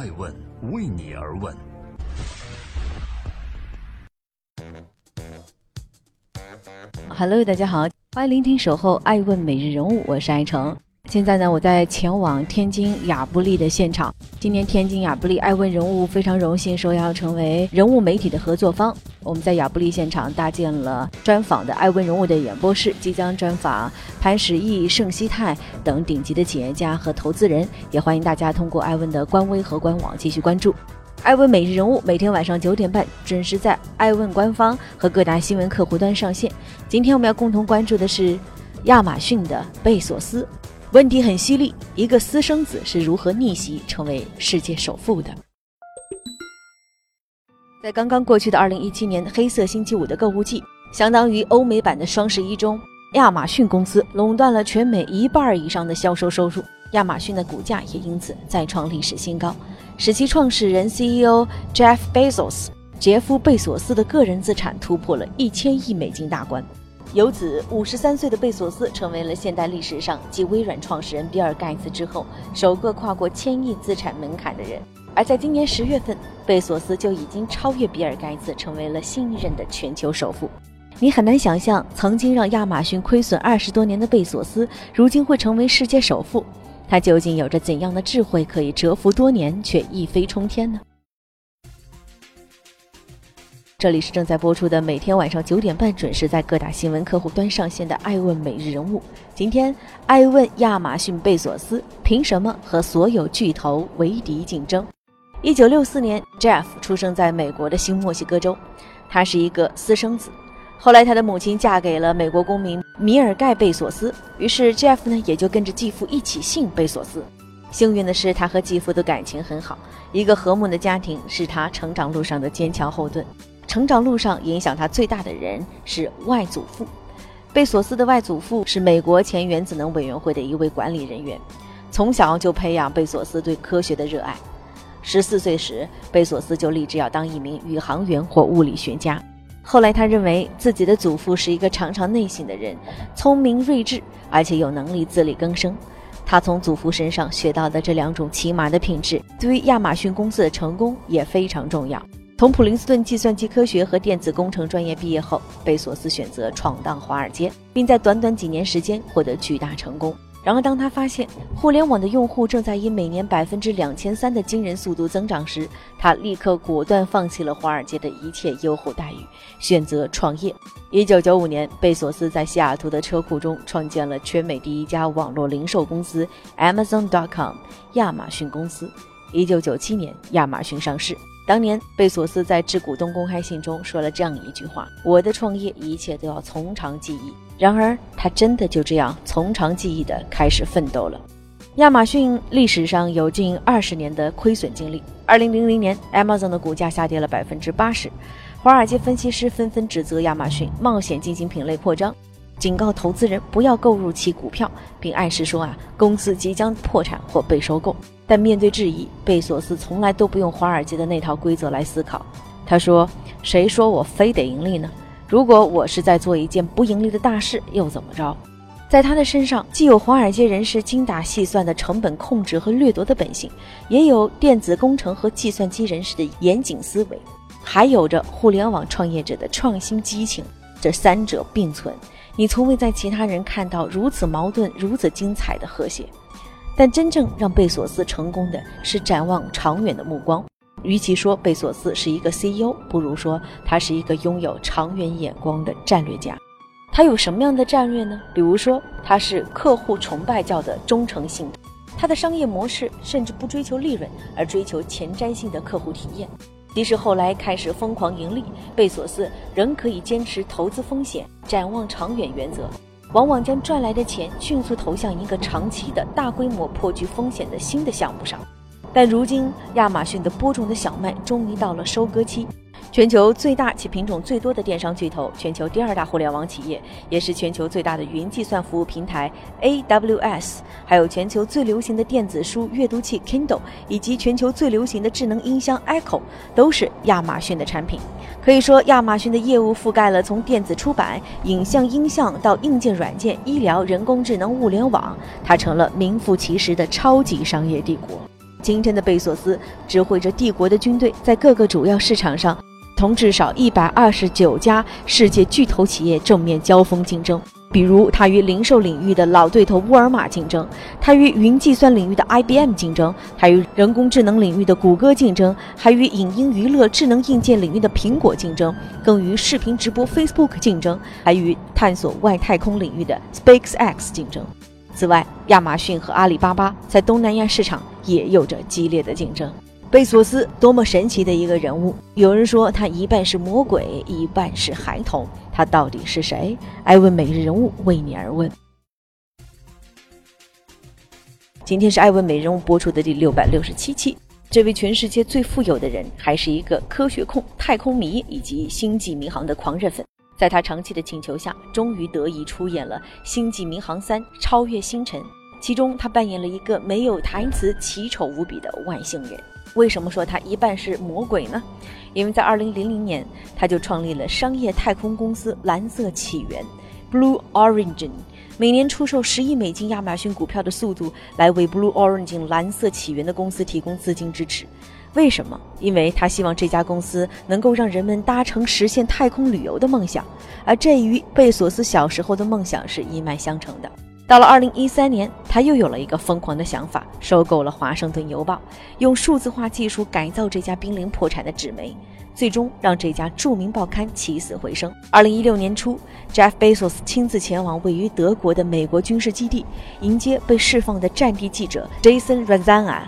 [0.00, 0.34] 爱问
[0.72, 1.54] 为你而问。
[7.10, 10.74] Hello，大家好，欢迎聆听《守候爱问每日人物》，我是爱成。
[11.10, 14.14] 现在呢，我在前往天津亚布力的现场。
[14.38, 18.96] 今年天津亚布力爱问人物非常荣幸受邀成为人物媒体的合作方。
[19.24, 23.90] 我们在亚布力现场搭建了专访的爱问人物的演播室，即将专访
[24.20, 27.68] 潘石屹、盛希泰等顶级的企业家和投资人。
[27.90, 30.72] 也欢迎大家通过爱问的官微和官网 继续关注。
[31.24, 36.48] 爱问每日人物每天晚上九点半准时在爱问官方和各大新闻客户端上线。
[36.88, 38.38] 今天我们要共同关注的是
[38.84, 40.46] 亚马逊的贝索斯。
[40.92, 45.30] 问题很犀利，一个私生子是如何逆袭成为世界首富的？
[47.80, 50.60] 在刚刚过去的二零一七年黑色星期五的购物季，
[50.92, 52.76] 相当于欧美版的双十一中，
[53.14, 59.54] 亚马逊公司垄断了全美一半以上的销售收入，亚马逊的股价也因此再创历史新高。
[59.96, 62.66] 使其创始人 CEO Jeff Bezos
[62.98, 66.64] 杰夫·贝索斯的个人资产突破了一千亿美金大关，
[67.12, 74.80] 由此，五十三岁的贝索斯成为了现代历史上继微软创始人比尔·盖茨之后首个跨过千亿资产门槛的人。
[75.12, 80.48] 而在今年十月份，贝索斯就已经超越比尔·盖茨，成为了新一任的全球首富。
[81.00, 86.44] 你很难想象，曾经让亚马逊亏损二十多年的贝索斯，如今会成为世界首富。
[86.88, 90.80] 他究竟有着怎样的智慧，可以蛰伏多年却一飞冲天呢？
[93.80, 98.98] 这里是正在播出的，每天晚上九点半准时在各大新闻客户端上线的《爱问每日人物》。
[99.34, 104.86] 今天，爱问亚马逊贝索斯凭什么和所有巨头为敌竞争？
[105.40, 108.54] 一九六四年，Jeff 出生在美国的新墨西哥州，
[109.08, 110.30] 他是一个私生子。
[110.78, 117.24] 后来，他的母亲嫁给了美国公民米尔盖贝索斯，于是 Jeff 呢也就跟着继父一起姓贝索斯。
[117.70, 119.78] 幸运的是，他和继父的感情很好，
[120.12, 123.24] 一个和睦的家庭是他成长路上的坚强后盾。
[123.70, 126.84] 成长路上影响他最大的人是外祖父，
[127.52, 131.38] 贝索斯的外祖父是美国前原子能委员会的一位管理人员，
[131.88, 134.34] 从小就培养贝索斯对科学的热爱。
[135.02, 139.22] 十四岁时，贝索斯就立志要当一名宇航员或物理学家。
[139.62, 142.76] 后来，他认为自己的祖父是一个常常内省的人，
[143.14, 145.72] 聪明睿智，而且有能力自力更生。
[146.26, 152.02] 他从祖父身上学到的这两种起码的品质，对于亚马逊公司的成功也非常重要。
[152.40, 160.16] 从普林斯顿计算机科学和电子工程专业毕业后，贝索斯选择闯荡华尔街，并在短短几年时间获得巨大成功。
[160.42, 165.68] 然而，当他发现互联网的用户正在以每年百分之两千三的惊人速度增长时，
[165.98, 169.16] 他立刻果断放弃了华尔街的一切优厚待遇，
[169.58, 170.54] 选择创业。
[170.90, 177.56] 一九九五年，贝索斯在西雅图的车库中创建了全美第一家网络零售公司 Amazon.com（
[177.92, 178.90] 亚马逊公司）。
[179.30, 181.14] 一九九七年，亚马逊上市。
[181.50, 191.20] 当年，贝索斯在致股东公开信中说了这样一句话：“我的创业一切都要从长计议。”然而，他真的就这样从长计议地开始奋斗了。
[191.74, 195.02] 亚马逊历史上有近二十年的亏损经历。
[195.26, 198.08] 二零零零年，Amazon 的股价下跌了百分之八十，
[198.62, 202.14] 华尔街分析师纷纷指责亚马逊冒险进行品类扩张，
[202.60, 207.96] 警告投资人不要购入其股票，并暗示说啊，公司即将破产或被收购。
[208.26, 212.24] 但面对质疑，贝索斯从来都不用华尔街的那套规则来思考。
[212.66, 213.08] 他说
[213.42, 214.88] ：“谁说我非得盈利呢？”
[215.26, 218.36] 如果我是在做一件不盈利的大事，又怎么着？
[218.90, 223.50] 在他的身上，既有华尔街人士精打细算的成本控制和掠夺的本性，
[223.88, 227.18] 也有电子工程和计算机人士的严谨思维，
[227.62, 230.44] 还有着互联网创业者的创新激情。
[230.80, 231.94] 这三者并存，
[232.40, 236.06] 你从未在其他人看到如此矛盾、如此精彩的和谐。
[236.74, 240.42] 但真正让贝索斯成功的是展望长远的目光。
[240.82, 246.34] 与其说贝索斯是一个 CEO，不如说他是一个拥有长远眼光的战略家。
[246.90, 248.18] 他有什么样的战略呢？
[248.32, 251.46] 比如说，他是客户崇拜教的忠诚信，
[251.94, 256.26] 他的商业模式甚至不追求利润，而追求前瞻性的客户体验。
[256.74, 258.44] 即使后来开始疯狂盈利，
[258.76, 262.68] 贝索斯仍可以坚持投资风险、展望长远原则，
[263.12, 268.38] 往往将赚来的钱迅速投向一个长期的大规模颇具风险的新的项目上。
[268.92, 272.46] 但如今，亚马逊的播种的小麦终于到了收割期。
[272.92, 279.30] 全球最大且品种最多的电商巨头，全球第二大互联网企业，也是全球最大的云计算服务平台
[279.62, 286.20] AWS，还有全球最流行的电子书阅读器 Kindle，以及全球最流行的智能音箱 Echo，
[286.52, 288.00] 都是亚马逊的产品。
[288.42, 298.18] 可以说，亚马逊的业务覆盖了从电子出版、影像、音像到硬件、软件、医疗、人工智能、物联网，它成了名副其实的超级商业帝国。
[298.60, 302.58] 今天的贝索斯指挥着帝国的军队，在各个主要市场上
[303.00, 307.40] 同至少一百二十九家世界巨头企业正面交锋竞争。
[307.72, 310.68] 比如，它与零售领域的老对头沃尔玛竞争，
[311.00, 324.44] 它与云计算领域的 IBM 竞争，还与人工智能领域的谷歌竞争，还与影音娱乐、智能硬件领域的苹果竞争，更与视频直播 Facebook 竞争，还与探索外太空领域的 SpaceX 竞争。
[324.94, 329.50] 此外，亚马逊和阿里巴巴在东南亚市场也有着激烈的竞争。
[329.90, 331.92] 贝索斯多么神奇的一个人物！
[332.14, 335.26] 有人说他一半是魔鬼，一半是孩童。
[335.52, 336.56] 他到底是谁？
[336.84, 338.48] 艾问每日人物为你而问。
[341.64, 344.16] 今天是艾问每日人物播出的第六百六十七期。
[344.48, 350.06] 这位全世界最富有的人，还是一个科学控、太空迷以及星际迷航的狂热粉。
[350.38, 352.96] 在他长期的请求下，终于得以出演了
[353.28, 355.20] 《星际迷航三：超越星辰》，
[355.60, 359.32] 其中他扮演了一个没有台词、奇丑无比的外星人。
[359.74, 361.62] 为什么说他一半是魔鬼呢？
[362.12, 363.24] 因为在2000年，
[363.56, 366.64] 他就创立了商业太空公司蓝色起源
[367.12, 368.10] （Blue Origin），
[368.58, 374.66] 每年出售十亿美金亚马逊股票的速度，来为 Blue Origin 蓝色起源的公司提供资金支持。
[375.14, 375.60] 为什么？
[375.78, 380.24] 因为他希望这家公司能够让人们搭乘实现太空旅游的梦想，
[380.64, 383.90] 而这与贝索斯小时候的梦想是一脉相承的。
[384.30, 388.54] 到了二零一三年，他又有了一个疯狂的想法，收购了《华盛顿邮报》，
[388.98, 391.92] 用数字化技术改造这家濒临破产的纸媒，
[392.32, 394.88] 最终让这家著名报刊起死回生。
[395.10, 395.98] 二零一六年初
[396.32, 399.66] ，Jeff Bezos 亲自前往位于德国的美国军事基地，
[400.00, 403.00] 迎接被释放的战地记者 Jason Razana。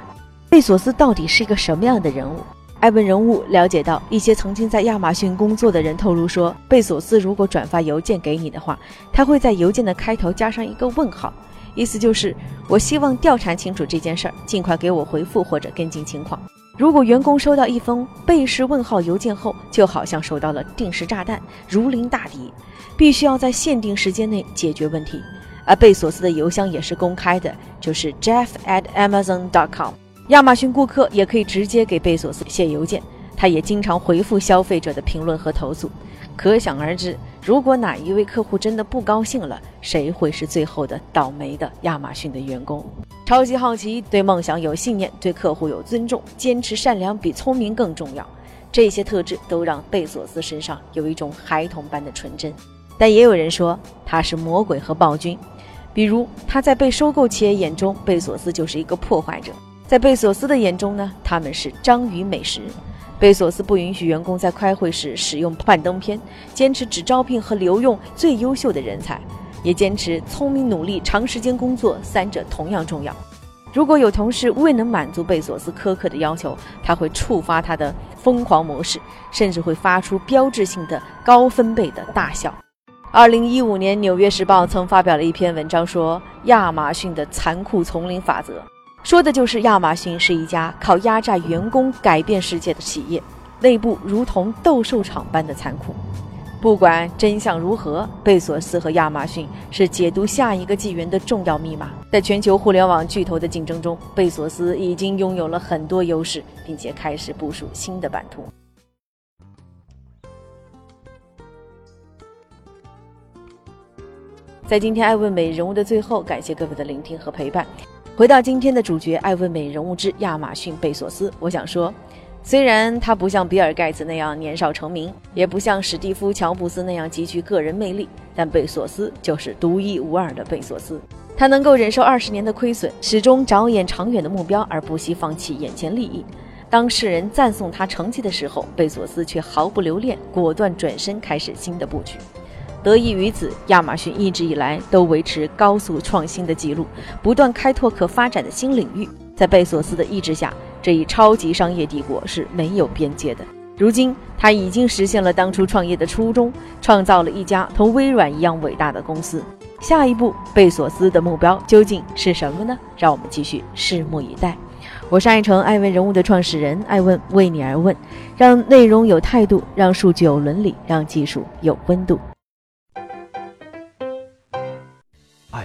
[0.50, 2.38] 贝索斯到底是一个什么样的人物？
[2.82, 8.76] 艾文人物了解到，一些曾经在亚马逊工作的人透露说，贝索斯如果转发邮件给你的话，
[9.12, 11.32] 他会在邮件的开头加上一个问号，
[11.76, 12.34] 意思就是
[12.68, 16.42] 我希望调查清楚这件事儿，尽快给我回复或者跟进情况。
[16.76, 22.52] 如果员工收到一封背式问号邮件后，就好像收到了定时炸弹，如临大敌，
[22.96, 25.22] 必须要在限定时间内解决问题。
[25.64, 29.94] 而贝索斯的邮箱也是公开的，就是 jeff at amazon dot com。
[30.28, 33.02] 亚马逊顾客也可以直接给贝索斯写邮件，
[33.36, 35.90] 他也经常回复消费者的评论和投诉。
[36.36, 42.84] 可想而知，如果哪一位客户真的不高兴了，谁会是最后的倒霉的亚马逊的员工？
[43.26, 48.26] 超级好奇，对梦想有信念，对客户有尊重，坚持善良比聪明更重要。
[48.70, 52.52] 这些特质都让贝索斯身上有一种孩童般的纯真。
[52.96, 55.36] 但也有人说他是魔鬼和暴君，
[55.92, 59.52] 比如他在被收购企业眼中，贝索斯就是一个破坏者。
[59.92, 62.62] 在贝索斯的眼中呢，他们是章鱼美食。
[63.18, 66.18] 贝索斯不允许员工在开会时使用幻灯片，
[66.54, 69.20] 坚持只招聘和留用最优秀的人才，
[69.62, 73.14] 也坚持聪明、努力、长时间工作三者同样重要。
[73.74, 78.98] 如果有同事未能满足贝索斯苛刻的要求，他会触发他的疯狂模式，
[79.30, 82.54] 甚至会发出标志性的高分贝的大笑。
[83.10, 88.54] 二零一五年，《纽约时报》曾发表了一篇文章，说亚马逊的残酷丛林法则。
[89.02, 93.22] 说的就是亚马逊是一家靠压榨员工改变世界的企业，
[93.60, 95.94] 内部如同斗兽场般的残酷。
[96.60, 101.90] 不管真相如何，贝索斯和亚马逊是解读下一个纪元的重要密码。
[102.12, 108.44] 在全球互联网巨头的竞争中，贝索斯已经拥有了很多优势，并且开始部署新的版图。
[114.64, 117.66] 在今天爱问美人物的最后，感谢各位的聆听和陪伴。
[118.14, 121.92] 回到今天的主角艾问美人物之亚马逊贝索斯，我想说，
[122.42, 131.00] 虽然他不像比尔盖茨那样年少成名，也不像史蒂夫乔布斯那样极具个人魅力，但贝索斯就是独一无二的贝索斯。
[131.38, 136.22] 他能够忍受二十年的亏损，始终着眼长远的目标，而不惜放弃眼前利益。
[136.68, 142.18] 当世人赞颂他成绩的时候，贝索斯却毫不留恋，果断转身开始新的布局。
[142.82, 146.86] 得益于此，亚马逊一直以来都维持高速创新的记录，
[147.22, 149.08] 不断开拓可发展的新领域。
[149.34, 153.44] 在贝索斯的意志下，这一超级商业帝国是没有边界的。
[153.78, 159.42] 如今，他已经实现了当初创业的初衷，创造了一家同微软一样伟大的公司。
[159.80, 162.78] 下一步，贝索斯的目标究竟是什么呢？
[162.96, 164.56] 让我们继续拭目以待。
[165.08, 167.96] 我是爱成爱问人物的创始人爱问，为你而问，
[168.36, 172.18] 让内容有态度，让数据有伦理，让技术有温度。